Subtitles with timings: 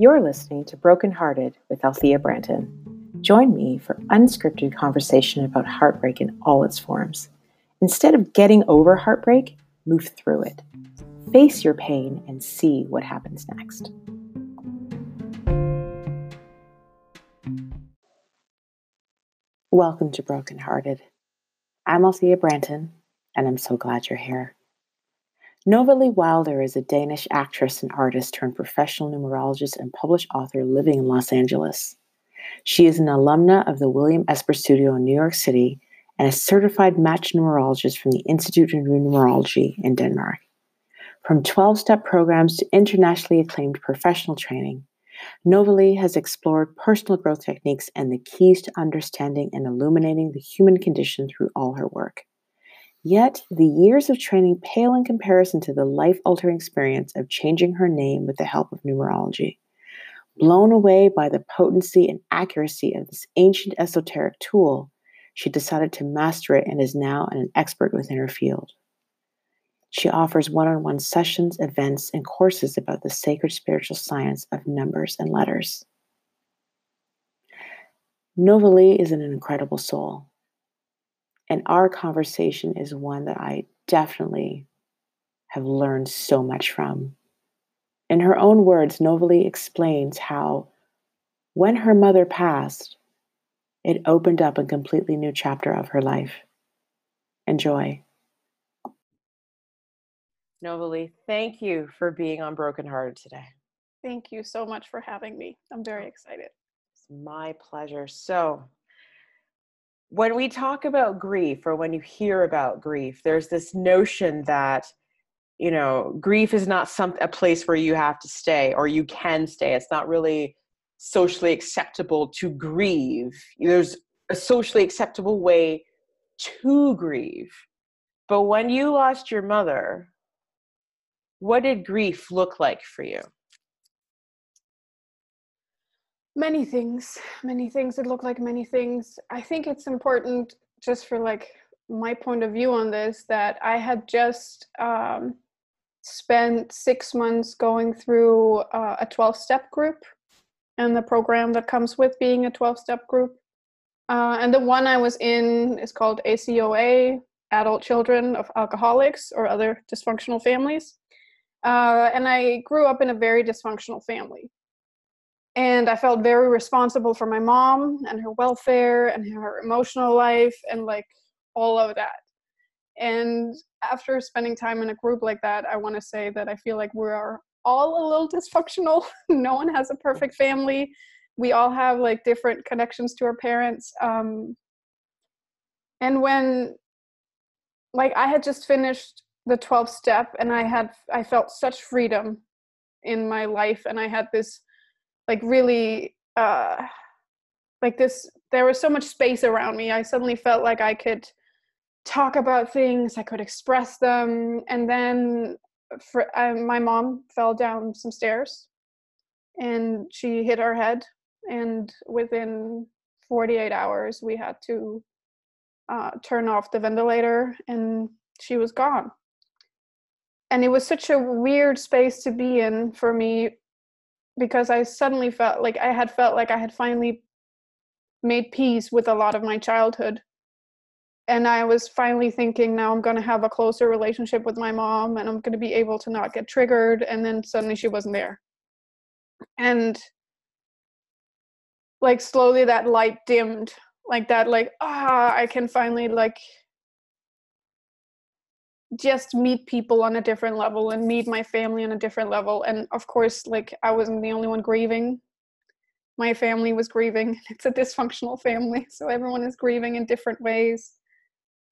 [0.00, 2.70] You're listening to Broken Hearted with Althea Branton.
[3.20, 7.28] Join me for unscripted conversation about heartbreak in all its forms.
[7.82, 10.62] Instead of getting over heartbreak, move through it.
[11.34, 13.92] Face your pain and see what happens next.
[19.70, 21.02] Welcome to Broken Hearted.
[21.84, 22.88] I'm Althea Branton,
[23.36, 24.54] and I'm so glad you're here.
[25.68, 31.00] Novalee Wilder is a Danish actress and artist turned professional numerologist and published author living
[31.00, 31.94] in Los Angeles.
[32.64, 35.78] She is an alumna of the William Esper Studio in New York City
[36.18, 40.38] and a certified match numerologist from the Institute of Numerology in Denmark.
[41.26, 44.82] From 12 step programs to internationally acclaimed professional training,
[45.46, 50.78] Novalee has explored personal growth techniques and the keys to understanding and illuminating the human
[50.78, 52.24] condition through all her work.
[53.02, 57.74] Yet, the years of training pale in comparison to the life altering experience of changing
[57.74, 59.56] her name with the help of numerology.
[60.36, 64.90] Blown away by the potency and accuracy of this ancient esoteric tool,
[65.34, 68.72] she decided to master it and is now an expert within her field.
[69.90, 74.66] She offers one on one sessions, events, and courses about the sacred spiritual science of
[74.66, 75.84] numbers and letters.
[78.38, 80.29] Novalee is an incredible soul.
[81.50, 84.66] And our conversation is one that I definitely
[85.48, 87.16] have learned so much from.
[88.08, 90.68] In her own words, Novalee explains how
[91.54, 92.96] when her mother passed,
[93.82, 96.34] it opened up a completely new chapter of her life.
[97.48, 98.04] Enjoy.
[100.64, 103.46] Novalee, thank you for being on Broken Hearted today.
[104.04, 105.58] Thank you so much for having me.
[105.72, 106.48] I'm very excited.
[106.92, 108.06] It's my pleasure.
[108.06, 108.62] So,
[110.10, 114.86] when we talk about grief or when you hear about grief, there's this notion that
[115.58, 119.04] you know grief is not some a place where you have to stay or you
[119.04, 119.74] can stay.
[119.74, 120.56] It's not really
[120.98, 123.32] socially acceptable to grieve.
[123.58, 123.96] There's
[124.30, 125.84] a socially acceptable way
[126.38, 127.52] to grieve.
[128.28, 130.08] But when you lost your mother,
[131.38, 133.20] what did grief look like for you?
[136.40, 139.18] Many things many things it look like many things.
[139.30, 141.48] I think it's important just for like
[141.90, 145.34] my point of view on this that i had just um,
[146.02, 150.04] spent six months going through uh, a 12 step group
[150.78, 153.32] and the program that comes with being a 12 step group.
[154.08, 157.18] Uh, and the one i was in is called acoa
[157.52, 160.98] adult children of alcoholics or other dysfunctional families.
[161.64, 164.44] Uh, and i grew up in a very dysfunctional family
[165.56, 170.54] and i felt very responsible for my mom and her welfare and her emotional life
[170.70, 171.06] and like
[171.56, 172.20] all of that.
[172.98, 176.54] And after spending time in a group like that i want to say that i
[176.56, 179.04] feel like we are all a little dysfunctional.
[179.28, 180.90] No one has a perfect family.
[181.36, 184.56] We all have like different connections to our parents um,
[186.00, 186.74] and when
[187.92, 192.38] like i had just finished the 12th step and i had i felt such freedom
[193.02, 194.60] in my life and i had this
[195.30, 196.76] like really uh
[197.82, 201.24] like this there was so much space around me i suddenly felt like i could
[202.04, 205.56] talk about things i could express them and then
[206.10, 208.66] for, uh, my mom fell down some stairs
[209.58, 211.04] and she hit her head
[211.50, 212.86] and within
[213.28, 215.02] 48 hours we had to
[215.90, 218.08] uh, turn off the ventilator and
[218.40, 219.10] she was gone.
[220.50, 223.58] And it was such a weird space to be in for me
[224.40, 227.22] because I suddenly felt like I had felt like I had finally
[228.24, 230.20] made peace with a lot of my childhood.
[231.28, 234.72] And I was finally thinking now I'm going to have a closer relationship with my
[234.72, 237.04] mom and I'm going to be able to not get triggered.
[237.04, 238.40] And then suddenly she wasn't there.
[239.58, 239.96] And
[242.00, 243.72] like slowly that light dimmed,
[244.08, 246.36] like that, like, ah, I can finally like
[248.98, 252.62] just meet people on a different level and meet my family on a different level.
[252.64, 255.20] And of course like i wasn't the only one grieving.
[256.18, 257.38] My family was grieving.
[257.50, 260.92] It's a dysfunctional family so everyone is grieving in different ways.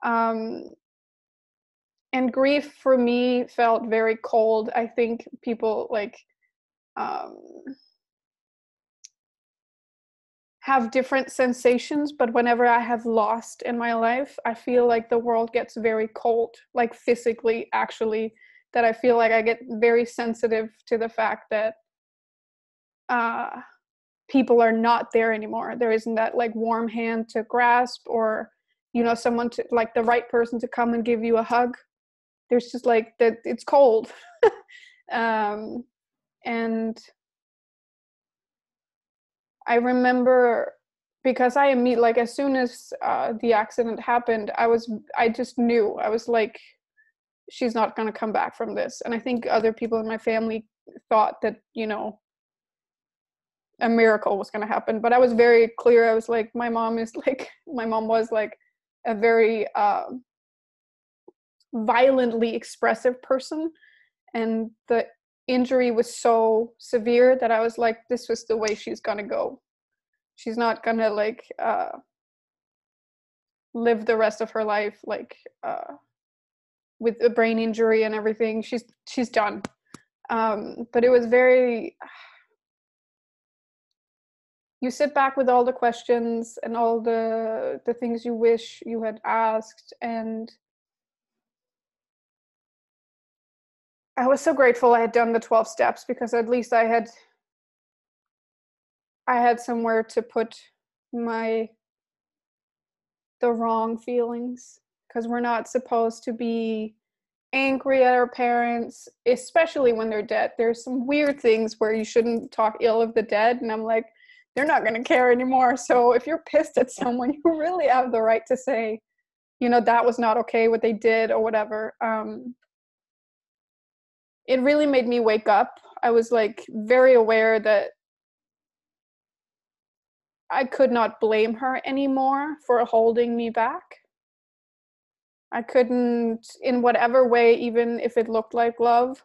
[0.04, 0.70] Um,
[2.12, 4.70] and grief for me felt very cold.
[4.74, 6.16] I think people like
[6.96, 7.36] um,
[10.70, 15.24] have different sensations but whenever i have lost in my life i feel like the
[15.28, 18.32] world gets very cold like physically actually
[18.74, 21.74] that i feel like i get very sensitive to the fact that
[23.08, 23.50] uh
[24.28, 25.74] people are not there anymore.
[25.76, 28.50] There isn't that like warm hand to grasp or
[28.92, 31.76] you know someone to like the right person to come and give you a hug.
[32.50, 34.12] There's just like that it's cold.
[35.10, 35.84] Um
[36.44, 36.98] and
[39.68, 40.72] I remember
[41.22, 45.58] because I meet like as soon as uh, the accident happened, I was I just
[45.58, 45.94] knew.
[45.94, 46.58] I was like,
[47.50, 50.66] she's not gonna come back from this, and I think other people in my family
[51.10, 52.18] thought that you know
[53.80, 56.08] a miracle was gonna happen, but I was very clear.
[56.08, 58.56] I was like, my mom is like my mom was like
[59.06, 60.04] a very uh,
[61.74, 63.70] violently expressive person,
[64.34, 65.06] and the
[65.48, 69.60] injury was so severe that I was like, this was the way she's gonna go.
[70.36, 71.98] She's not gonna like uh
[73.74, 75.94] live the rest of her life like uh
[77.00, 78.62] with a brain injury and everything.
[78.62, 79.62] She's she's done.
[80.30, 81.96] Um but it was very
[84.80, 89.02] you sit back with all the questions and all the the things you wish you
[89.02, 90.52] had asked and
[94.18, 97.08] I was so grateful I had done the 12 steps because at least I had
[99.28, 100.56] I had somewhere to put
[101.12, 101.68] my
[103.40, 106.96] the wrong feelings because we're not supposed to be
[107.52, 110.50] angry at our parents, especially when they're dead.
[110.58, 114.06] There's some weird things where you shouldn't talk ill of the dead, and I'm like,
[114.56, 115.76] they're not going to care anymore.
[115.76, 119.00] So if you're pissed at someone, you really have the right to say,
[119.60, 121.94] you know, that was not okay what they did or whatever.
[122.00, 122.56] Um,
[124.48, 125.78] it really made me wake up.
[126.02, 127.90] I was like very aware that
[130.50, 133.82] I could not blame her anymore for holding me back.
[135.52, 139.22] I couldn't, in whatever way, even if it looked like love.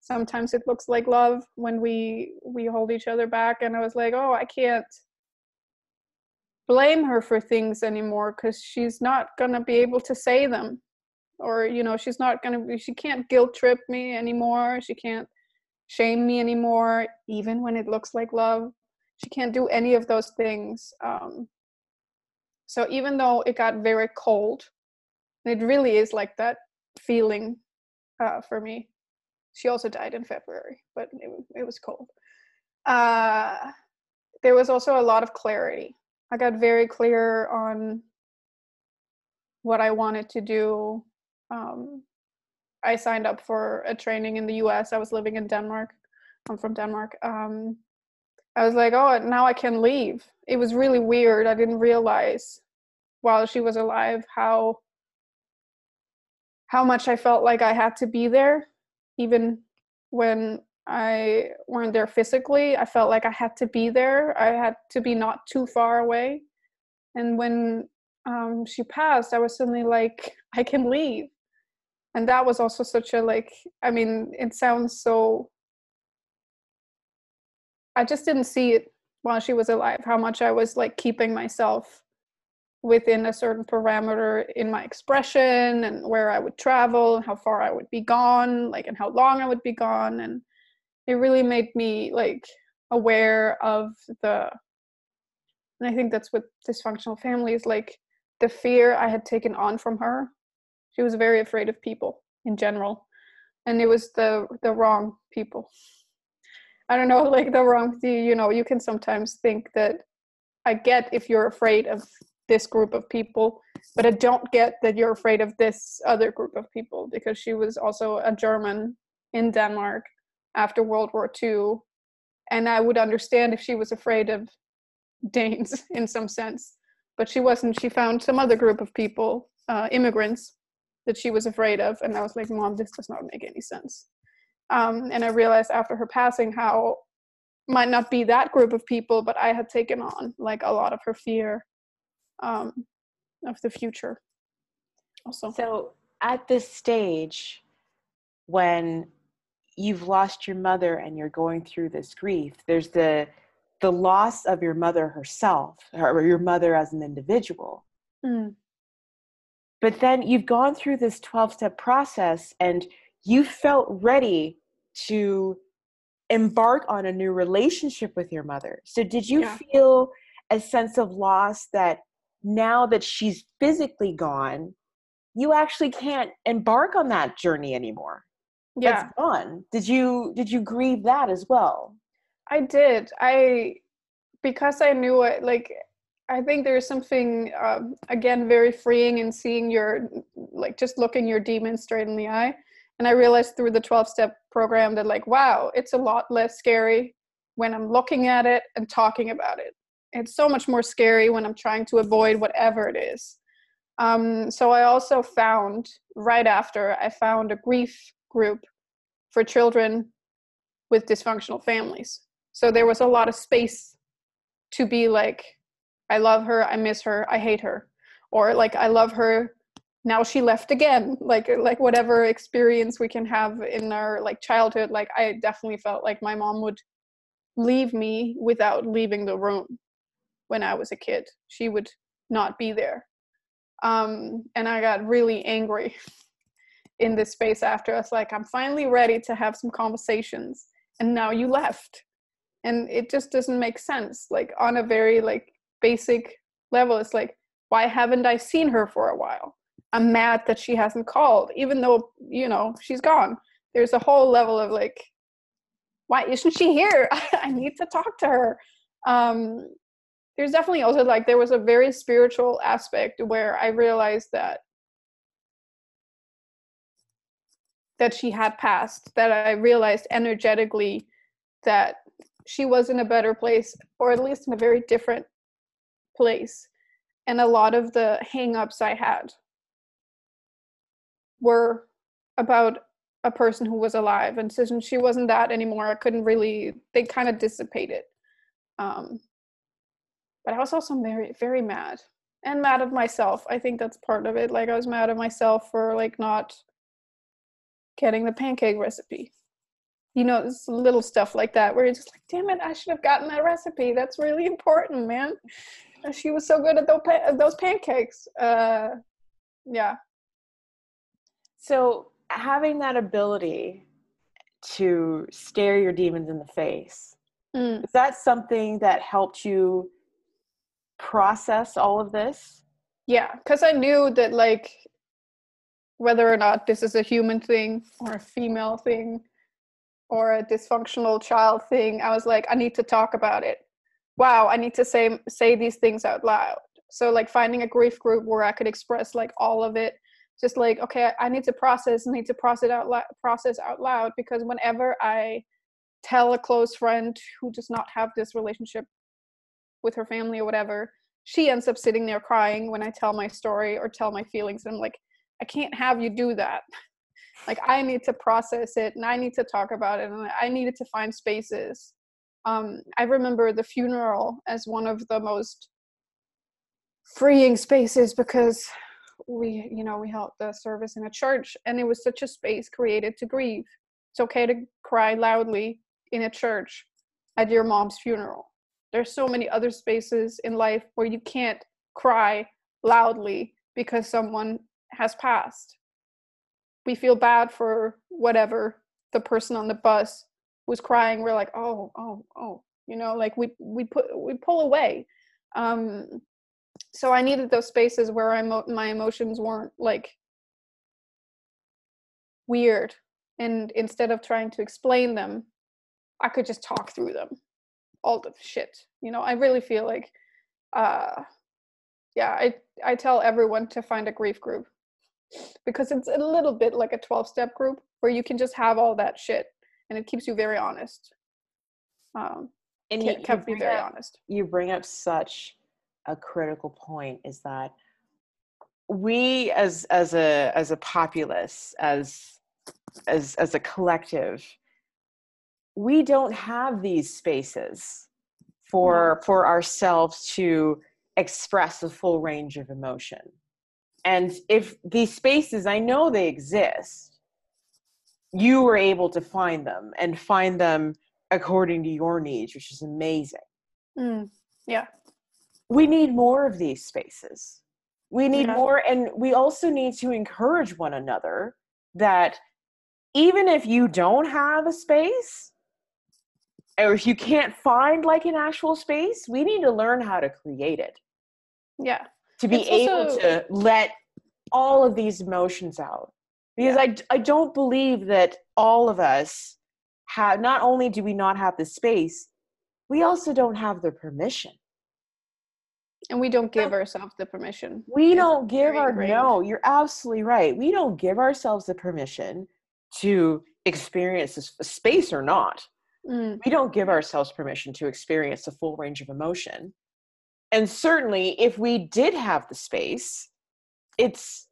[0.00, 3.94] Sometimes it looks like love when we we hold each other back, and I was
[3.94, 4.84] like, oh, I can't
[6.66, 10.80] blame her for things anymore because she's not gonna be able to say them,
[11.38, 12.78] or you know, she's not gonna be.
[12.78, 14.80] She can't guilt trip me anymore.
[14.80, 15.28] She can't
[15.88, 18.72] shame me anymore, even when it looks like love
[19.22, 21.48] she can't do any of those things um,
[22.66, 24.64] so even though it got very cold
[25.44, 26.58] it really is like that
[26.98, 27.56] feeling
[28.22, 28.88] uh, for me
[29.52, 32.08] she also died in february but it, it was cold
[32.86, 33.56] uh,
[34.42, 35.96] there was also a lot of clarity
[36.32, 38.02] i got very clear on
[39.62, 41.02] what i wanted to do
[41.50, 42.02] um,
[42.84, 45.94] i signed up for a training in the us i was living in denmark
[46.48, 47.76] i'm from denmark um,
[48.56, 50.24] I was like, oh, now I can leave.
[50.46, 51.46] It was really weird.
[51.46, 52.60] I didn't realize
[53.20, 54.78] while she was alive how
[56.66, 58.68] how much I felt like I had to be there,
[59.18, 59.58] even
[60.10, 62.76] when I weren't there physically.
[62.76, 64.36] I felt like I had to be there.
[64.38, 66.42] I had to be not too far away.
[67.14, 67.88] And when
[68.26, 71.26] um, she passed, I was suddenly like, I can leave.
[72.14, 73.50] And that was also such a like.
[73.82, 75.50] I mean, it sounds so
[77.96, 81.32] I just didn't see it while she was alive, how much I was like keeping
[81.32, 82.02] myself
[82.82, 87.72] within a certain parameter in my expression and where I would travel, how far I
[87.72, 90.20] would be gone, like and how long I would be gone.
[90.20, 90.42] And
[91.06, 92.46] it really made me like
[92.90, 94.50] aware of the
[95.80, 97.98] and I think that's what dysfunctional families like
[98.40, 100.28] the fear I had taken on from her.
[100.94, 103.06] She was very afraid of people in general.
[103.66, 105.70] And it was the the wrong people.
[106.88, 109.96] I don't know, like the wrong thing, you know, you can sometimes think that
[110.66, 112.02] I get if you're afraid of
[112.48, 113.60] this group of people,
[113.96, 117.54] but I don't get that you're afraid of this other group of people because she
[117.54, 118.96] was also a German
[119.32, 120.04] in Denmark
[120.54, 121.76] after World War II.
[122.50, 124.48] And I would understand if she was afraid of
[125.30, 126.76] Danes in some sense,
[127.16, 127.80] but she wasn't.
[127.80, 130.56] She found some other group of people, uh, immigrants,
[131.06, 131.98] that she was afraid of.
[132.02, 134.08] And I was like, Mom, this does not make any sense.
[134.70, 136.98] Um, and I realized after her passing how
[137.68, 140.92] might not be that group of people, but I had taken on like a lot
[140.92, 141.64] of her fear
[142.42, 142.84] um,
[143.46, 144.20] of the future.
[145.26, 147.62] Also, so at this stage,
[148.46, 149.08] when
[149.76, 153.26] you've lost your mother and you're going through this grief, there's the
[153.80, 157.84] the loss of your mother herself, or your mother as an individual.
[158.24, 158.54] Mm.
[159.84, 162.86] But then you've gone through this 12 step process and
[163.22, 164.56] you felt ready
[165.08, 165.58] to
[166.30, 168.80] embark on a new relationship with your mother.
[168.86, 169.58] So, did you yeah.
[169.58, 170.08] feel
[170.48, 171.98] a sense of loss that
[172.42, 174.72] now that she's physically gone,
[175.34, 178.24] you actually can't embark on that journey anymore?
[178.80, 179.02] Yeah.
[179.02, 179.66] That's gone.
[179.70, 181.94] Did you did you grieve that as well?
[182.50, 183.10] I did.
[183.20, 183.74] I
[184.42, 185.70] because I knew it like
[186.28, 191.40] I think there's something um, again very freeing in seeing your like just looking your
[191.40, 192.54] demon straight in the eye
[192.98, 196.56] and i realized through the 12 step program that like wow it's a lot less
[196.58, 197.14] scary
[197.56, 199.74] when I'm looking at it and talking about it.
[200.12, 203.38] It's so much more scary when I'm trying to avoid whatever it is.
[203.98, 207.96] Um, so I also found right after I found a grief
[208.28, 208.60] group
[209.30, 210.12] for children
[210.90, 212.20] with dysfunctional families.
[212.52, 213.96] So there was a lot of space
[214.72, 215.44] to be like,
[216.10, 217.88] I love her, I miss her, I hate her,
[218.30, 219.54] or like I love her,
[220.04, 221.16] now she left again.
[221.20, 224.90] Like like whatever experience we can have in our like childhood.
[224.90, 226.78] Like I definitely felt like my mom would
[227.56, 229.66] leave me without leaving the room
[230.48, 231.24] when I was a kid.
[231.48, 231.88] She would
[232.30, 233.06] not be there.
[233.82, 235.94] Um, and I got really angry
[236.98, 237.94] in this space after.
[237.94, 240.66] I was like, I'm finally ready to have some conversations,
[241.00, 242.04] and now you left,
[242.64, 244.26] and it just doesn't make sense.
[244.30, 245.53] Like on a very like
[245.84, 246.40] basic
[246.72, 247.36] level, it's like,
[247.68, 249.56] why haven't I seen her for a while?
[249.92, 252.10] I'm mad that she hasn't called, even though
[252.40, 253.36] you know she's gone.
[253.74, 254.98] There's a whole level of like,
[256.06, 257.08] why isn't she here?
[257.46, 258.58] I need to talk to her.
[259.06, 259.68] Um,
[260.36, 264.60] there's definitely also like there was a very spiritual aspect where I realized that
[267.98, 271.06] that she had passed that i realized energetically
[271.62, 271.96] that
[272.46, 275.24] she was in a better place or at least in a very different
[276.16, 276.68] place
[277.26, 279.32] and a lot of the hang-ups i had
[281.40, 281.86] were
[282.38, 282.78] about
[283.24, 287.02] a person who was alive and since she wasn't that anymore i couldn't really they
[287.02, 288.02] kind of dissipated
[288.78, 289.20] um,
[290.44, 291.98] but i was also very very mad
[292.44, 295.16] and mad at myself i think that's part of it like i was mad at
[295.16, 296.54] myself for like not
[297.96, 299.32] getting the pancake recipe.
[300.14, 302.92] You know, it's little stuff like that where you're just like, damn it, I should
[302.92, 303.92] have gotten that recipe.
[303.92, 305.32] That's really important, man.
[306.12, 307.00] She was so good at those,
[307.38, 308.28] those pancakes.
[308.38, 308.88] Uh,
[309.64, 309.96] yeah.
[311.56, 313.86] So having that ability
[314.74, 317.16] to stare your demons in the face,
[317.56, 317.82] mm.
[317.84, 319.90] is that something that helped you
[320.98, 322.62] process all of this?
[323.06, 324.70] Yeah, because I knew that like
[325.98, 329.20] whether or not this is a human thing or a female thing
[330.08, 333.58] or a dysfunctional child thing i was like i need to talk about it
[334.16, 336.56] wow i need to say say these things out loud
[336.90, 339.94] so like finding a grief group where i could express like all of it
[340.40, 344.12] just like okay i need to process need to process out loud process out loud
[344.16, 345.42] because whenever i
[346.02, 348.84] tell a close friend who does not have this relationship
[349.82, 350.90] with her family or whatever
[351.24, 354.64] she ends up sitting there crying when i tell my story or tell my feelings
[354.64, 354.94] and i'm like
[355.40, 356.62] I can't have you do that.
[357.48, 360.48] Like I need to process it and I need to talk about it and I
[360.48, 361.92] needed to find spaces.
[362.46, 365.68] Um, I remember the funeral as one of the most
[367.04, 368.66] freeing spaces because
[369.26, 372.28] we, you know, we held the service in a church and it was such a
[372.28, 373.64] space created to grieve.
[374.12, 375.80] It's okay to cry loudly
[376.12, 376.86] in a church
[377.36, 378.50] at your mom's funeral.
[378.92, 381.62] There's so many other spaces in life where you can't
[381.94, 382.46] cry
[382.82, 384.60] loudly because someone
[384.90, 385.76] has passed.
[386.86, 388.82] We feel bad for whatever
[389.12, 390.26] the person on the bus
[390.66, 391.20] was crying.
[391.20, 395.06] We're like, oh, oh, oh, you know, like we we put we pull away.
[395.56, 396.20] Um,
[396.92, 400.10] so I needed those spaces where I my emotions weren't like
[402.46, 402.94] weird,
[403.38, 405.44] and instead of trying to explain them,
[406.20, 407.28] I could just talk through them,
[408.02, 408.76] all the shit.
[409.00, 410.10] You know, I really feel like,
[410.74, 411.22] uh,
[412.16, 412.54] yeah, I
[412.84, 414.66] I tell everyone to find a grief group
[415.66, 418.78] because it's a little bit like a 12 step group where you can just have
[418.78, 419.46] all that shit
[419.90, 421.14] and it keeps you very honest.
[422.14, 422.50] Um,
[422.90, 424.18] and you, kept me very up, honest.
[424.28, 425.56] you bring up such
[426.06, 427.72] a critical point is that
[428.88, 432.40] we as as a as a populace as
[433.08, 434.44] as as a collective
[435.74, 438.08] we don't have these spaces
[438.70, 440.80] for for ourselves to
[441.16, 443.20] express the full range of emotion.
[444.04, 447.13] And if these spaces, I know they exist,
[448.34, 450.94] you were able to find them and find them
[451.30, 453.40] according to your needs, which is amazing.
[453.98, 454.30] Mm,
[454.66, 454.86] yeah.
[455.68, 457.60] We need more of these spaces.
[458.10, 458.54] We need yeah.
[458.54, 461.54] more, and we also need to encourage one another
[461.94, 462.38] that
[463.14, 465.52] even if you don't have a space,
[466.78, 470.28] or if you can't find like an actual space, we need to learn how to
[470.28, 470.98] create it.
[471.78, 472.06] Yeah
[472.40, 473.90] to be it's able also, to let
[474.52, 476.12] all of these emotions out
[476.56, 476.94] because yeah.
[477.10, 479.56] I, I don't believe that all of us
[480.06, 482.28] have not only do we not have the space
[482.88, 484.52] we also don't have the permission
[486.10, 489.08] and we don't give ourselves the permission we don't give our great.
[489.08, 492.46] no you're absolutely right we don't give ourselves the permission
[492.98, 495.66] to experience this space or not
[496.08, 496.38] mm.
[496.44, 499.72] we don't give ourselves permission to experience the full range of emotion
[500.52, 503.30] and certainly if we did have the space
[503.96, 504.48] it's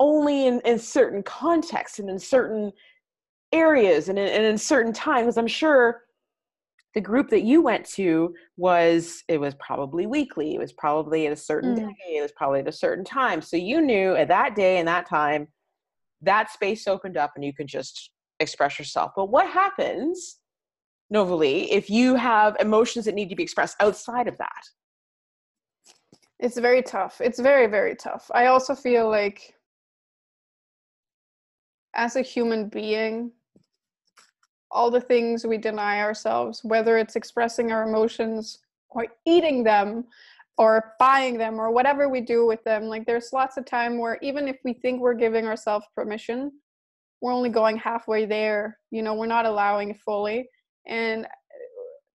[0.00, 2.72] only in, in certain contexts and in certain
[3.52, 5.36] areas and in, and in certain times.
[5.36, 6.02] I'm sure
[6.94, 11.32] the group that you went to was it was probably weekly it was probably at
[11.32, 11.88] a certain mm.
[11.88, 13.40] day it was probably at a certain time.
[13.42, 15.48] So you knew at that day and that time
[16.22, 19.12] that space opened up and you could just express yourself.
[19.14, 20.38] But what happens
[21.12, 24.62] Novalee if you have emotions that need to be expressed outside of that?
[26.40, 27.20] It's very tough.
[27.20, 28.30] It's very very tough.
[28.34, 29.54] I also feel like
[31.98, 33.32] as a human being
[34.70, 38.58] all the things we deny ourselves, whether it's expressing our emotions
[38.90, 40.04] or eating them
[40.56, 42.84] or buying them or whatever we do with them.
[42.84, 46.52] Like there's lots of time where even if we think we're giving ourselves permission,
[47.20, 48.78] we're only going halfway there.
[48.90, 50.48] You know, we're not allowing it fully.
[50.86, 51.28] And uh,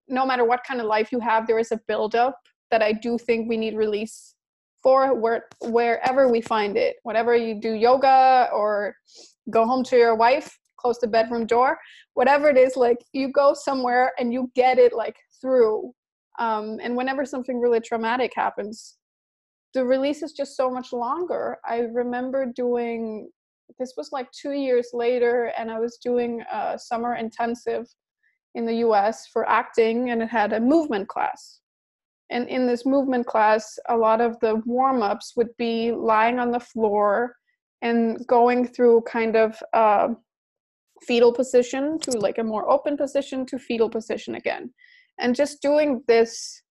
[0.07, 2.39] no matter what kind of life you have, there is a buildup
[2.71, 4.35] that I do think we need release
[4.81, 6.97] for where, wherever we find it.
[7.03, 8.95] Whatever you do yoga or
[9.49, 11.77] go home to your wife, close the bedroom door
[12.13, 15.91] whatever it is like you go somewhere and you get it like through.
[16.39, 18.97] Um, and whenever something really traumatic happens
[19.73, 21.57] the release is just so much longer.
[21.65, 23.29] I remember doing
[23.79, 27.87] this was like two years later and i was doing a summer intensive
[28.53, 31.61] in the us for acting and it had a movement class.
[32.29, 36.59] And in this movement class a lot of the warm-ups would be lying on the
[36.59, 37.35] floor
[37.83, 39.61] and going through kind of
[41.05, 44.73] fetal position to like a more open position to fetal position again.
[45.19, 46.61] And just doing this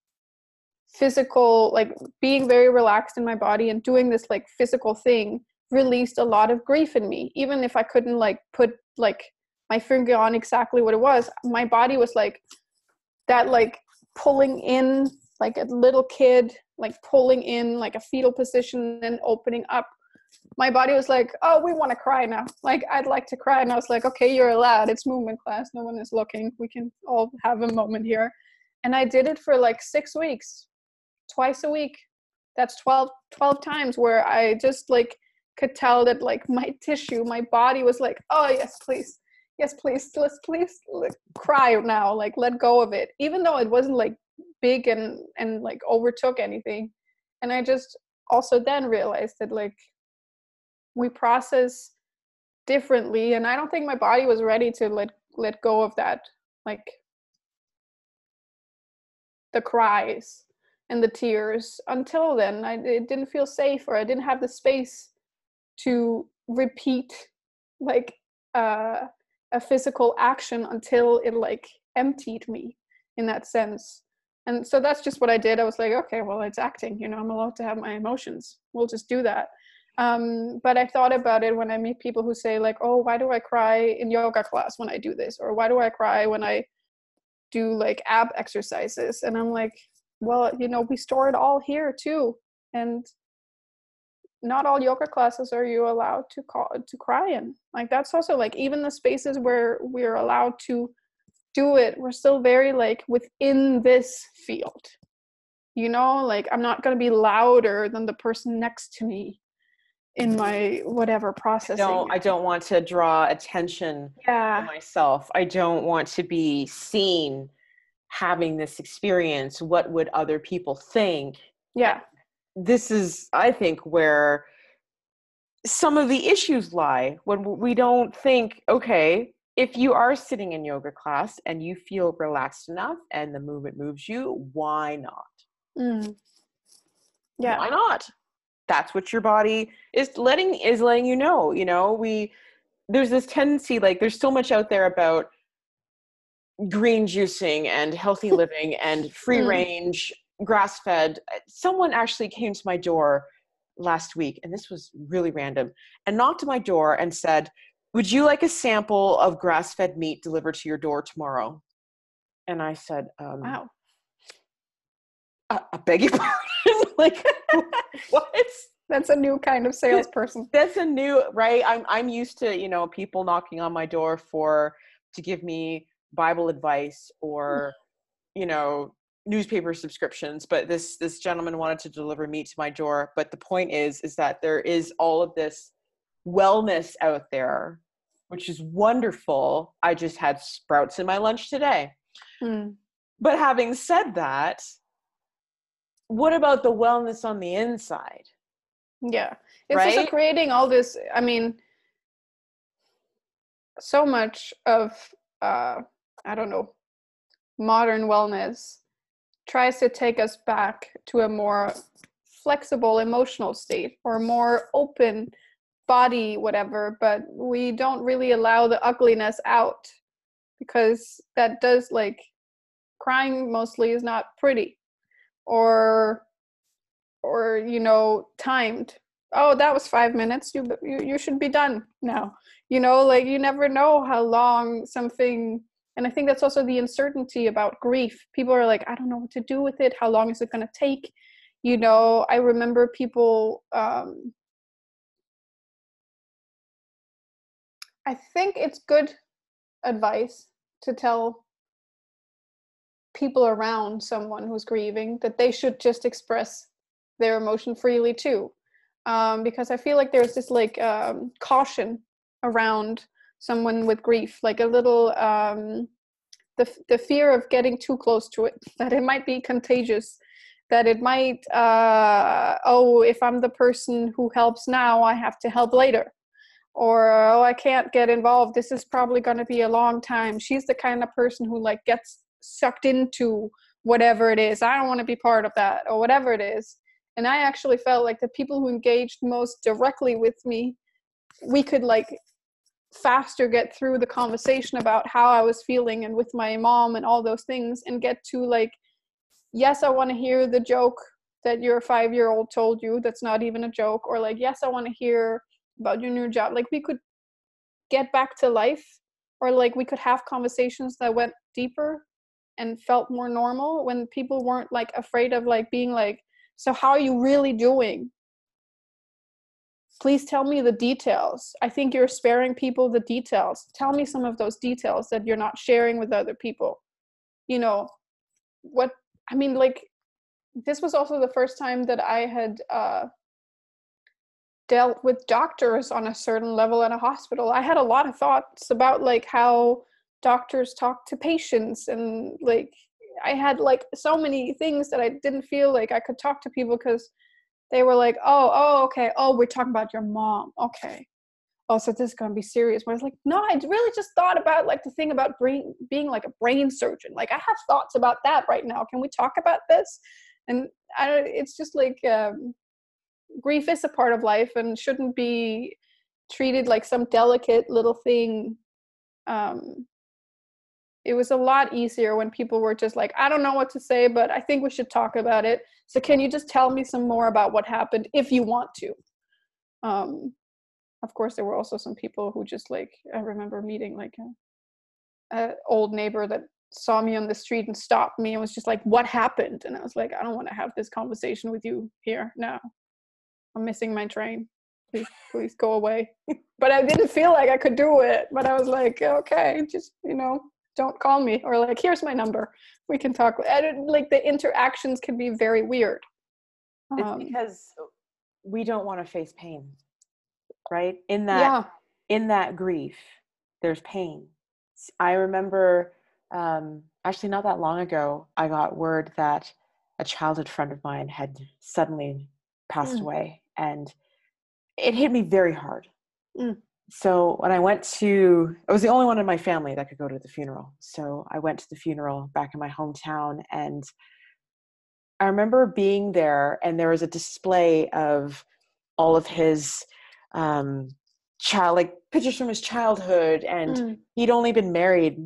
[0.89, 1.91] physical like
[2.21, 5.39] being very relaxed in my body and doing this like physical thing
[5.71, 7.31] released a lot of grief in me.
[7.35, 9.23] Even if i couldn't like put like
[9.69, 12.39] my finger on exactly what it was my body was like
[13.27, 13.79] that like
[14.15, 19.63] pulling in like a little kid like pulling in like a fetal position and opening
[19.69, 19.87] up
[20.57, 22.45] my body was like, "Oh, we want to cry now.
[22.63, 24.89] Like, I'd like to cry." And I was like, "Okay, you're allowed.
[24.89, 25.71] It's movement class.
[25.73, 26.51] No one is looking.
[26.59, 28.31] We can all have a moment here."
[28.83, 30.67] And I did it for like 6 weeks.
[31.33, 31.97] Twice a week.
[32.57, 35.15] That's 12 12 times where I just like
[35.57, 39.19] could tell that like my tissue, my body was like, "Oh, yes, please.
[39.59, 40.11] Yes, please.
[40.15, 42.13] Let's please like, cry now.
[42.13, 44.15] Like let go of it." Even though it wasn't like
[44.61, 46.91] big and and like overtook anything.
[47.41, 47.97] And I just
[48.29, 49.77] also then realized that like
[50.95, 51.91] we process
[52.65, 56.21] differently and i don't think my body was ready to let let go of that
[56.65, 56.89] like
[59.53, 60.45] the cries
[60.89, 61.79] and the tears.
[61.87, 65.09] Until then i it didn't feel safe or i didn't have the space
[65.77, 67.11] to repeat
[67.79, 68.13] like
[68.53, 69.07] uh,
[69.51, 72.77] a physical action until it like emptied me
[73.17, 74.03] in that sense.
[74.45, 75.59] And so that's just what i did.
[75.59, 78.57] I was like okay well it's acting you know i'm allowed to have my emotions.
[78.73, 79.49] We'll just do that
[79.97, 83.17] um, but i thought about it when i meet people who say like oh why
[83.17, 85.37] do i cry in yoga class when i do this?
[85.39, 86.65] Or why do i cry when i
[87.51, 89.23] do like ab exercises?
[89.23, 89.73] And i'm like
[90.19, 92.35] well you know we store it all here too
[92.73, 93.05] and
[94.41, 97.55] not all yoga classes are you allowed to call to cry in.
[97.73, 100.89] Like that's also like even the spaces where we're allowed to
[101.53, 104.85] do it we're still very like within this field.
[105.75, 109.39] You know like i'm not going to be louder than the person next to me
[110.15, 111.83] in my whatever processing.
[111.83, 114.61] I don't, I don't want to draw attention yeah.
[114.61, 115.29] to myself.
[115.33, 117.49] I don't want to be seen
[118.09, 119.61] having this experience.
[119.61, 121.37] What would other people think?
[121.75, 122.01] Yeah.
[122.55, 124.45] This is, I think, where
[125.65, 130.65] some of the issues lie when we don't think, okay, if you are sitting in
[130.65, 135.25] yoga class and you feel relaxed enough and the movement moves you, why not?
[135.77, 136.15] Mm.
[137.39, 137.57] Yeah.
[137.57, 138.07] Why not?
[138.73, 141.93] That's what your body is letting is letting you know you know?
[141.93, 142.33] We
[142.89, 145.27] there's this tendency like there's so much out there about
[146.69, 149.47] green juicing and healthy living and free mm.
[149.47, 150.11] range
[150.43, 151.19] grass fed.
[151.47, 153.25] Someone actually came to my door
[153.77, 155.71] last week and this was really random
[156.07, 157.49] and knocked on my door and said
[157.93, 161.61] would you like a sample of grass fed meat delivered to your door tomorrow?
[162.47, 163.67] And i said um, wow.
[165.51, 166.52] I, I beg your pardon
[166.97, 167.25] like
[168.09, 168.33] what?
[168.89, 170.49] That's a new kind of salesperson.
[170.51, 171.63] That's a new right.
[171.65, 174.75] I'm I'm used to you know people knocking on my door for
[175.15, 177.73] to give me Bible advice or
[178.35, 178.93] you know
[179.25, 183.37] newspaper subscriptions but this this gentleman wanted to deliver meat to my door but the
[183.37, 185.71] point is is that there is all of this
[186.27, 187.79] wellness out there
[188.27, 191.89] which is wonderful i just had sprouts in my lunch today
[192.41, 192.75] Mm.
[193.19, 194.61] But having said that,
[196.17, 198.25] what about the wellness on the inside?
[199.01, 199.33] Yeah.
[199.69, 199.97] It's right?
[199.97, 201.55] also creating all this, I mean,
[203.79, 204.91] so much of
[205.41, 205.81] uh
[206.25, 206.73] I don't know,
[207.57, 208.77] modern wellness
[209.47, 211.73] tries to take us back to a more
[212.43, 215.31] flexible emotional state or more open
[215.87, 219.87] body whatever but we don't really allow the ugliness out
[220.59, 222.19] because that does like
[222.99, 224.77] crying mostly is not pretty
[225.45, 226.23] or
[227.21, 228.95] or you know timed
[229.33, 232.33] oh that was 5 minutes you you, you should be done now.
[232.69, 235.61] You know like you never know how long something
[235.95, 238.25] and i think that's also the uncertainty about grief.
[238.33, 239.93] People are like i don't know what to do with it.
[239.99, 241.11] How long is it going to take?
[241.61, 244.33] You know i remember people um
[248.05, 249.13] i think it's good
[249.85, 250.47] advice
[250.81, 251.42] to tell
[253.13, 256.67] people around someone who's grieving that they should just express
[257.19, 258.51] their emotion freely too.
[259.05, 261.99] Um, because i feel like there's this like um, caution
[262.43, 263.05] around
[263.39, 265.89] someone with grief like a little um,
[266.57, 270.17] the, the fear of getting too close to it that it might be contagious
[270.69, 275.49] that it might uh, oh if i'm the person who helps now i have to
[275.49, 276.11] help later.
[276.75, 280.39] Or oh i can't get involved this is probably going to be a long time.
[280.39, 283.49] She's the kind of person who like gets sucked into
[283.83, 284.61] whatever it is.
[284.61, 286.77] I don't want to be part of that or whatever it is.
[287.15, 290.75] And i actually felt like the people who engaged most directly with me
[291.45, 292.07] we could like
[292.93, 297.05] faster get through the conversation about how I was feeling and with my mom and
[297.05, 298.71] all those things and get to like,
[299.51, 301.01] yes, I want to hear the joke
[301.43, 304.59] that your five year old told you that's not even a joke, or like, yes,
[304.63, 305.41] I want to hear
[305.79, 306.53] about your new job.
[306.53, 306.99] Like, we could
[307.89, 308.85] get back to life,
[309.41, 312.05] or like, we could have conversations that went deeper
[312.57, 316.19] and felt more normal when people weren't like afraid of like being like,
[316.55, 318.11] so how are you really doing?
[320.03, 321.55] please tell me the details.
[321.61, 323.67] I think you're sparing people the details.
[323.73, 326.81] Tell me some of those details that you're not sharing with other people.
[327.47, 327.87] You know,
[328.63, 328.91] what
[329.31, 329.87] I mean, like,
[330.55, 333.05] this was also the first time that I had uh,
[334.67, 337.49] dealt with doctors on a certain level at a hospital.
[337.49, 339.83] I had a lot of thoughts about like how
[340.23, 342.73] doctors talk to patients and like
[343.23, 346.49] I had like so many things that I didn't feel like I could talk to
[346.49, 347.11] people because
[347.71, 349.11] they were like, oh, oh, okay.
[349.17, 350.51] Oh, we're talking about your mom.
[350.59, 351.05] Okay.
[351.69, 352.83] Oh, so this is gonna be serious.
[352.85, 355.73] But I was like, no, I really just thought about like the thing about brain
[355.89, 357.11] being like a brain surgeon.
[357.13, 358.85] Like I have thoughts about that right now.
[358.89, 359.99] Can we talk about this?
[360.47, 362.53] And I, don't it's just like um,
[363.41, 365.75] grief is a part of life and shouldn't be
[366.31, 368.57] treated like some delicate little thing
[369.27, 369.85] um,
[371.05, 373.79] it was a lot easier when people were just like i don't know what to
[373.79, 375.61] say but i think we should talk about it.
[375.87, 378.93] So can you just tell me some more about what happened if you want to?
[379.83, 380.33] Um
[381.03, 384.15] of course there were also some people who just like i remember meeting like
[385.33, 388.53] a, a old neighbor that saw me on the street and stopped me and was
[388.53, 389.63] just like what happened?
[389.65, 392.59] And i was like i don't want to have this conversation with you here now.
[393.55, 394.47] I'm missing my train.
[394.91, 396.09] Please please go away.
[396.59, 399.91] But i didn't feel like i could do it but i was like okay just
[400.05, 400.39] you know
[400.75, 402.51] don't call me or like here's my number.
[402.89, 406.01] We can talk like the interactions can be very weird.
[406.97, 407.69] It's um, because
[408.43, 409.69] we don't want to face pain
[410.73, 410.97] right?
[411.07, 411.63] In that yeah.
[412.09, 412.97] in that grief
[413.61, 414.27] there's pain.
[414.99, 415.93] I remember
[416.31, 419.53] um, actually not that long ago i got word that
[419.99, 422.27] a childhood friend of mine had suddenly
[422.67, 423.01] passed mm.
[423.01, 423.93] away and
[424.77, 425.87] it hit me very hard.
[426.37, 426.57] Mm
[426.89, 429.97] so when I went to, I was the only one in my family that could
[429.97, 430.73] go to the funeral.
[430.79, 433.83] So I went to the funeral back in my hometown, and
[435.19, 438.45] I remember being there, and there was a display of
[438.97, 439.83] all of his
[440.33, 440.89] um,
[441.39, 443.97] child, like pictures from his childhood, and mm.
[444.15, 445.17] he'd only been married,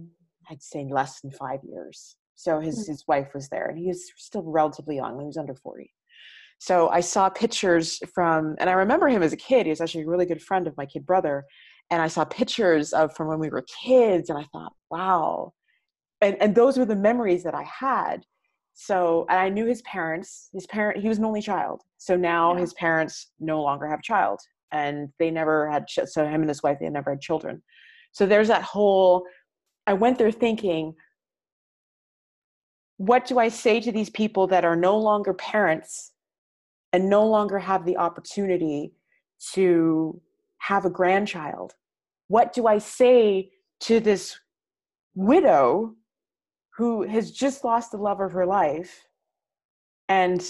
[0.50, 2.15] I'd say, less than five years.
[2.36, 2.91] So his mm.
[2.91, 5.91] his wife was there, and he was still relatively young; he was under forty.
[6.60, 9.65] So I saw pictures from, and I remember him as a kid.
[9.65, 11.46] He was actually a really good friend of my kid brother.
[11.89, 15.54] And I saw pictures of from when we were kids, and I thought, wow.
[16.22, 18.26] And, and those were the memories that I had.
[18.74, 20.50] So and I knew his parents.
[20.54, 21.82] His parent, he was an only child.
[21.98, 22.60] So now yeah.
[22.60, 24.39] his parents no longer have a child,
[24.72, 25.86] and they never had.
[25.89, 27.63] So him and his wife, they never had children.
[28.12, 29.24] So there's that whole.
[29.86, 30.93] I went there thinking,
[32.98, 36.12] what do I say to these people that are no longer parents
[36.93, 38.93] and no longer have the opportunity
[39.54, 40.21] to
[40.60, 41.73] have a grandchild?
[42.28, 44.39] What do I say to this
[45.15, 45.95] widow
[46.78, 49.08] who has just lost the love of her life
[50.10, 50.43] and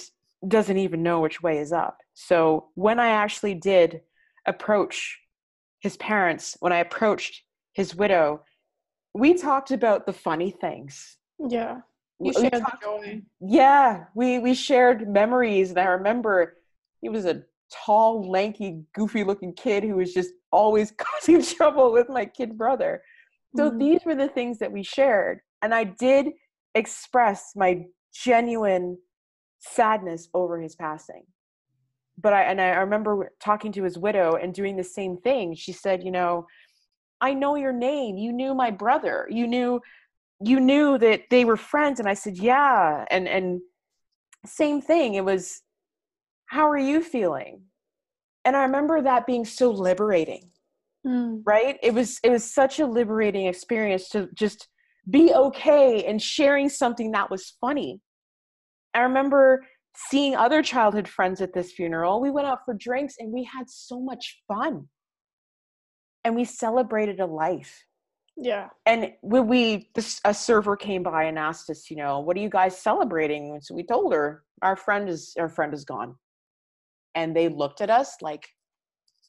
[0.47, 1.99] doesn't even know which way is up.
[2.13, 4.01] So when I actually did
[4.45, 5.19] approach
[5.79, 8.41] his parents, when I approached his widow,
[9.13, 11.17] we talked about the funny things.
[11.39, 11.79] Yeah.
[12.19, 13.21] You shared joy.
[13.39, 16.57] yeah, we we shared memories, and I remember
[17.01, 22.25] he was a tall, lanky, goofy-looking kid who was just always causing trouble with my
[22.25, 23.03] kid brother.
[23.55, 23.79] So Mhm.
[23.79, 26.27] these were the things that we shared, and I did
[26.75, 28.97] express my genuine
[29.59, 31.25] sadness over his passing.
[32.19, 35.53] But I and I remember talking to his widow and doing the same thing.
[35.55, 36.47] She said, "You know,
[37.21, 38.17] I know your name.
[38.17, 39.27] You knew my brother.
[39.29, 39.81] You knew
[40.39, 43.61] you knew that they were friends." And I said, "Yeah." And and
[44.45, 45.15] same thing.
[45.15, 45.61] It was,
[46.47, 47.63] "How are you feeling?"
[48.45, 50.51] And I remember that being so liberating
[51.07, 51.41] Mm.
[51.45, 54.67] right it was it was such a liberating experience to just
[55.09, 58.01] be okay and sharing something that was funny
[58.93, 63.31] i remember seeing other childhood friends at this funeral we went out for drinks and
[63.31, 64.89] we had so much fun
[66.25, 67.85] and we celebrated a life
[68.39, 68.69] Yeah.
[68.85, 72.39] and when we this, a server came by and asked us you know what are
[72.39, 76.15] you guys celebrating and so we told her our friend is our friend is gone
[77.15, 78.47] and they looked at us like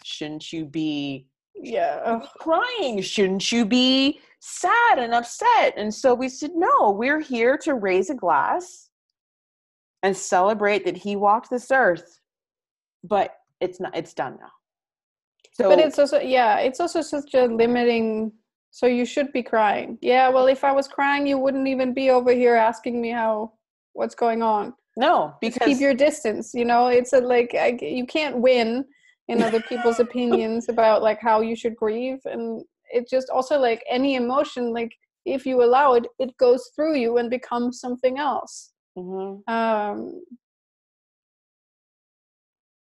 [0.04, 2.18] shouldn't you be Yeah.
[2.20, 3.00] be crying?
[3.02, 5.74] Shouldn't you be sad and upset?
[5.76, 8.90] And so we said, no, we're here to raise a glass
[10.02, 12.20] and celebrate that he walked this earth.
[13.02, 14.52] But it's not it's done now.
[15.54, 18.32] So but it's also yeah it's also such a limiting
[18.70, 19.98] so you should be crying.
[20.00, 23.52] Yeah well if i was crying you wouldn't even be over here asking me how
[23.94, 24.74] what's going on.
[24.96, 26.88] No, Just because keep your distance you know?
[26.88, 28.84] It's a like I, you can't win
[29.28, 33.84] in other people's opinions about like how you should grieve and it just also like
[33.88, 34.92] any emotion like
[35.26, 38.72] if you allow it it goes through you and becomes something else.
[38.96, 39.42] Mhm.
[39.48, 40.20] um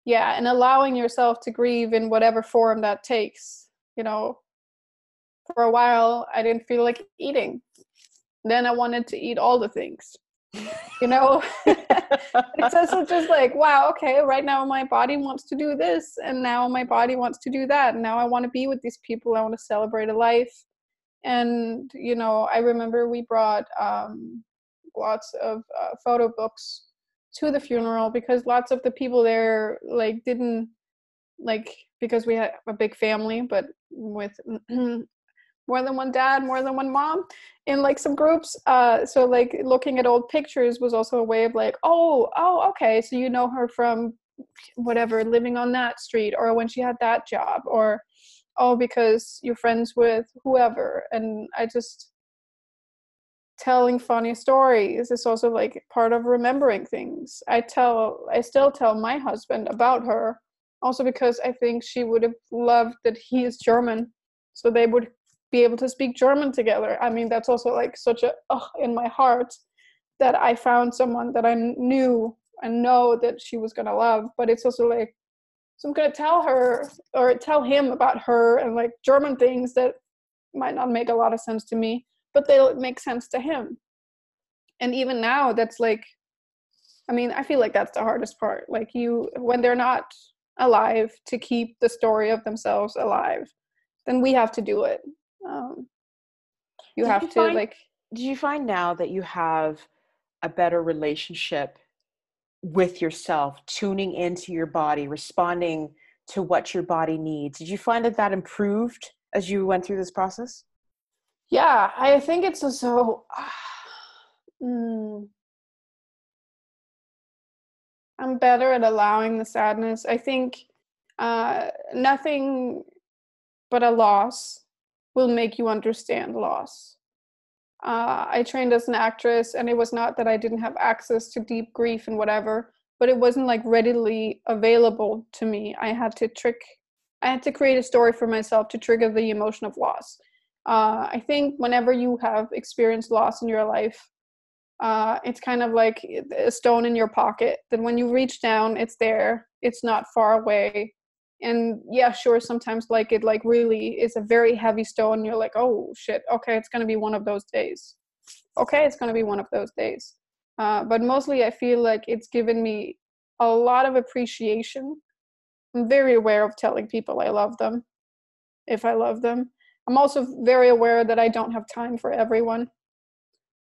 [0.07, 4.39] yeah and allowing yourself to grieve in whatever form that takes you know
[5.55, 7.61] for a while i didn't feel like eating.
[8.45, 10.17] Then i wanted to eat all the things.
[11.01, 11.43] You know?
[12.59, 16.43] It's also just like wow okay right now my body wants to do this and
[16.43, 17.95] now my body wants to do that.
[17.95, 19.35] And now i want to be with these people.
[19.35, 20.55] I want to celebrate a life.
[21.25, 24.43] And you know i remember we brought um,
[24.97, 26.85] lots of uh, photo books
[27.35, 30.69] to the funeral because lots of the people there like didn't
[31.39, 34.33] like because we had a big family but with
[35.71, 37.19] more than one dad more than one mom
[37.67, 38.49] in like some groups.
[38.67, 42.69] Uh so like looking at old pictures was also a way of like oh oh
[42.71, 44.13] okay so you know her from
[44.89, 48.01] whatever living on that street or when she had that job or
[48.59, 51.05] oh because you're friends with whoever.
[51.13, 51.99] And i just
[53.59, 57.43] telling funny stories is also like part of remembering things.
[57.57, 60.25] I tell i still tell my husband about her
[60.83, 64.01] also because i think she would have loved that he is german
[64.55, 65.09] so they would
[65.53, 66.99] be able to speak german together.
[67.03, 69.55] I mean that's also like such a oh, in my heart
[70.19, 74.51] that i found someone that i knew and know that she was gonna love but
[74.51, 75.15] it's also like
[75.79, 79.95] so i'm gonna tell her or tell him about her and like german things that
[80.55, 83.77] might not make a lot of sense to me but they'll make sense to him.
[84.81, 86.05] And even now that's like
[87.09, 88.65] i mean i feel like that's the hardest part.
[88.69, 90.05] Like you when they're not
[90.59, 93.49] alive to keep the story of themselves alive
[94.07, 95.01] then we have to do it
[95.51, 95.87] um,
[96.97, 97.77] you have you to find- like
[98.15, 99.81] do you find now that you have
[100.43, 101.79] a better relationship
[102.63, 105.95] with yourself tuning into your body responding
[106.29, 107.59] to what your body needs?
[107.59, 110.65] Did you find that that improved as you went through this process?
[111.51, 113.25] Yeah i think it's also
[114.63, 115.29] mm,
[118.19, 120.07] i'm better at allowing the sadness.
[120.07, 120.67] I think
[121.19, 122.85] uh, nothing
[123.71, 124.60] but a loss
[125.15, 126.97] will make you understand loss
[127.85, 131.29] uh, i trained as an actress and it was not that i didn't have access
[131.29, 136.15] to deep grief and whatever but it wasn't like readily available to me i had
[136.15, 136.61] to trick
[137.23, 140.19] i had to create a story for myself to trigger the emotion of loss
[140.67, 144.09] uh, I think whenever you have experienced loss in your life,
[144.81, 146.05] uh, it's kind of like
[146.37, 147.59] a stone in your pocket.
[147.71, 149.47] That when you reach down, it's there.
[149.63, 150.95] It's not far away.
[151.43, 155.25] And yeah, sure, sometimes like it like really is a very heavy stone.
[155.25, 157.97] You're like, oh shit, okay, it's gonna be one of those days.
[158.59, 160.17] Okay, it's gonna be one of those days.
[160.59, 162.99] Uh, but mostly, I feel like it's given me
[163.41, 165.01] a lot of appreciation.
[165.75, 167.85] I'm very aware of telling people I love them,
[168.67, 169.51] if I love them.
[169.89, 172.69] I'm also very aware that I don't have time for everyone.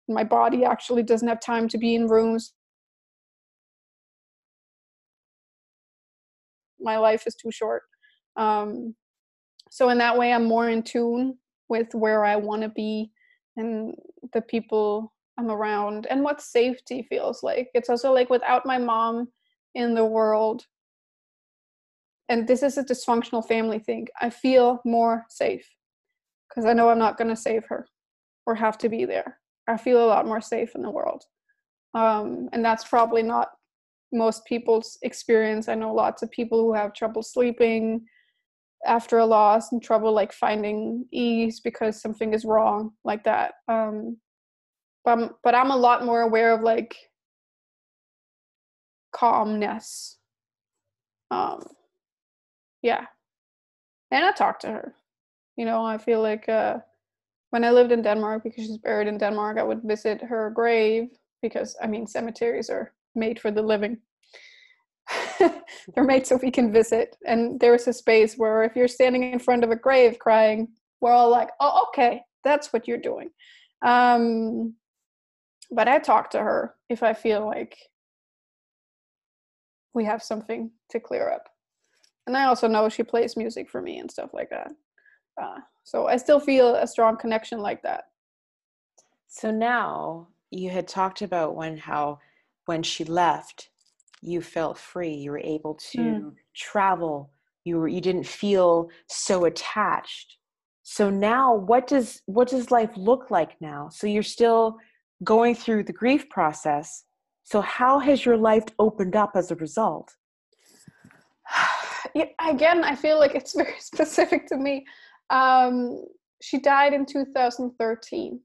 [0.09, 2.53] my body actually doesn't have time to be in rooms
[6.83, 7.83] my life is too short.
[8.37, 8.95] Um,
[9.71, 13.11] so in that way i'm more in tune with where i want to be
[13.57, 13.95] and
[14.33, 17.69] the people i'm around and what safety feels like.
[17.75, 19.29] It's also like without my mom
[19.75, 20.67] in the world
[22.29, 25.67] and this is a dysfunctional family thing i feel more safe
[26.49, 27.87] because i know i'm not going to save her
[28.47, 29.39] or have to be there.
[29.69, 31.25] I feel a lot more safe in the world.
[31.95, 33.51] Um, and that's probably not
[34.13, 35.69] most people's experience.
[35.69, 38.05] I know lots of people who have trouble sleeping
[38.87, 43.55] after a loss and trouble like finding ease because something is wrong like that.
[43.69, 44.19] Um,
[45.05, 46.97] but I'm, but I'm a lot more aware of like
[49.13, 50.19] calmness.
[51.31, 51.63] Um,
[52.83, 53.07] yeah,
[54.11, 54.95] and I talk to her.
[55.57, 56.79] You know, I feel like uh,
[57.51, 61.09] when I lived in Denmark, because she's buried in Denmark, I would visit her grave
[61.41, 63.99] because I mean cemeteries are made for the living.
[65.39, 67.17] They're made so we can visit.
[67.27, 70.69] And there's a space where if you're standing in front of a grave crying,
[71.01, 73.31] we're all like, oh, okay, that's what you're doing.
[73.85, 74.75] Um,
[75.71, 77.77] but I talk to her if I feel like
[79.95, 81.49] we have something to clear up.
[82.27, 84.71] And I also know she plays music for me and stuff like that.
[85.41, 88.05] Uh, so I still feel a strong connection like that.
[89.29, 92.21] So now you had talked about when how
[92.67, 93.71] when she left,
[94.21, 95.13] you felt free.
[95.13, 96.33] You were able to mm.
[96.55, 97.31] travel.
[97.65, 100.37] You were you didn't feel so attached.
[100.83, 103.89] So now what does what does life look like now?
[103.91, 104.77] So you're still
[105.25, 107.05] going through the grief process.
[107.45, 110.15] So how has your life opened up as a result?
[112.49, 114.85] Again, I feel like it's very specific to me.
[115.31, 116.05] Um,
[116.41, 118.41] she died in 2013.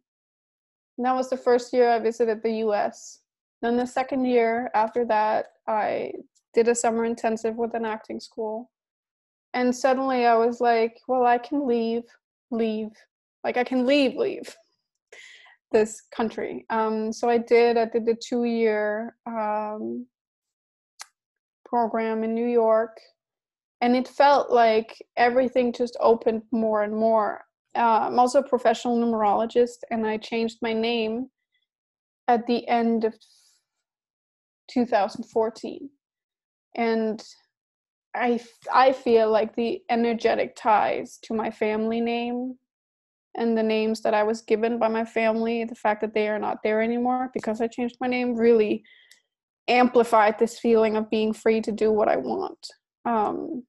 [0.98, 3.20] And that was the first year I visited the US.
[3.62, 6.12] Then the second year after that, I
[6.54, 8.70] did a summer intensive with an acting school.
[9.54, 12.04] And suddenly I was like, well, I can leave,
[12.52, 12.90] leave.
[13.44, 14.56] Like I can leave, leave
[15.72, 16.66] this country.
[16.70, 17.78] Um, so I did.
[17.78, 20.06] I did the two year um,
[21.66, 22.98] program in New York.
[23.82, 27.42] And it felt like everything just opened more and more.
[27.76, 31.28] Uh, I'm also a professional numerologist, and I changed my name
[32.28, 33.14] at the end of
[34.70, 35.90] 2014
[36.76, 37.24] and
[38.16, 38.40] i
[38.74, 42.56] i feel like the energetic ties to my family name
[43.36, 46.40] and the names that i was given by my family the fact that they are
[46.40, 48.84] not there anymore because i changed my name really
[49.68, 52.68] amplified this feeling of being free to do what i want.
[53.06, 53.64] Um,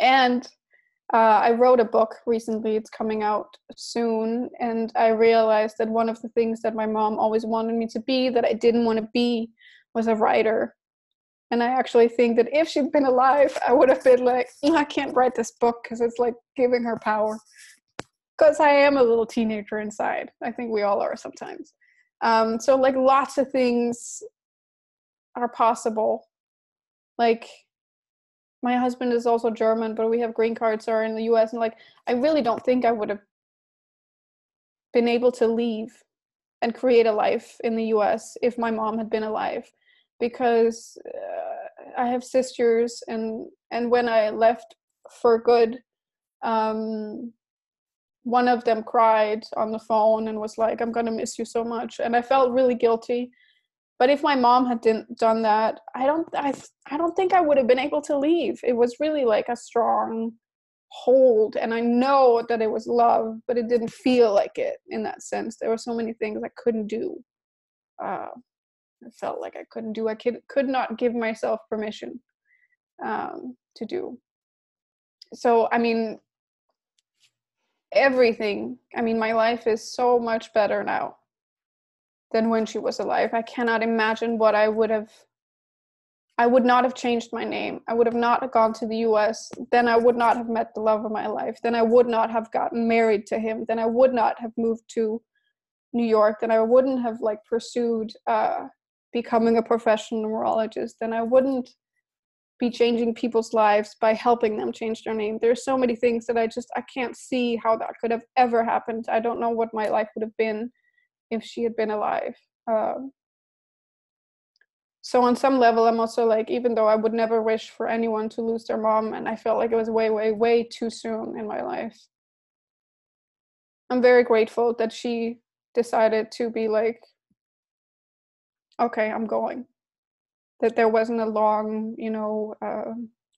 [0.00, 0.46] and
[1.12, 6.08] uh, I wrote a book recently, it's coming out soon, and I realized that one
[6.08, 9.00] of the things that my mom always wanted me to be that I didn't want
[9.00, 9.50] to be
[9.94, 10.74] was a writer.
[11.50, 14.76] And I actually think that if she'd been alive, I would have been like, mm,
[14.76, 17.38] I can't write this book because it's like giving her power.
[18.38, 20.30] Because I am a little teenager inside.
[20.42, 21.74] I think we all are sometimes.
[22.22, 24.22] Um, so, like, lots of things
[25.36, 26.28] are possible.
[27.18, 27.48] Like,
[28.62, 31.52] my husband is also German, but we have green cards are in the US.
[31.52, 31.76] And, like,
[32.06, 33.20] I really don't think I would have
[34.92, 35.92] been able to leave
[36.62, 39.70] and create a life in the US if my mom had been alive
[40.20, 44.76] because uh, I have sisters and and when I left
[45.20, 45.78] for good
[46.42, 47.32] um,
[48.22, 51.64] one of them cried on the phone and was like I'm to miss you so
[51.64, 53.30] much and I felt really guilty.
[53.98, 56.52] But if my mom had didn't done that I don't I
[56.90, 58.60] I don't think I would have been able to leave.
[58.62, 60.32] It was really like a strong
[60.92, 65.04] hold and i know that it was love but it didn't feel like it in
[65.04, 65.56] that sense.
[65.56, 67.16] There were so many things i couldn't do
[68.02, 68.26] uh,
[69.14, 70.08] felt like I couldn't do.
[70.08, 72.20] I could could not give myself permission
[73.04, 74.18] um, to do.
[75.34, 76.18] So I mean,
[77.92, 78.78] everything.
[78.96, 81.16] I mean, my life is so much better now
[82.32, 83.30] than when she was alive.
[83.34, 85.10] I cannot imagine what I would have.
[86.38, 87.80] I would not have changed my name.
[87.86, 89.50] I would have not gone to the US.
[89.70, 91.58] Then I would not have met the love of my life.
[91.62, 93.64] Then I would not have gotten married to him.
[93.68, 95.20] Then I would not have moved to
[95.92, 96.38] New York.
[96.40, 98.68] Then I wouldn't have like pursued uh,
[99.12, 101.70] becoming a professional numerologist then I wouldn't
[102.60, 105.38] be changing people's lives by helping them change their name.
[105.40, 108.62] There's so many things that I just I can't see how that could have ever
[108.62, 109.06] happened.
[109.08, 110.70] I don't know what my life would have been
[111.30, 112.36] if she had been alive.
[112.70, 113.12] Um,
[115.00, 118.28] so on some level, I'm also like, even though I would never wish for anyone
[118.30, 121.38] to lose their mom, and I felt like it was way, way, way too soon
[121.38, 121.98] in my life.
[123.88, 125.38] I'm very grateful that she
[125.74, 127.00] decided to be like,
[128.80, 129.66] okay, I'm going.
[130.60, 132.92] That there wasn't a long, you know, uh,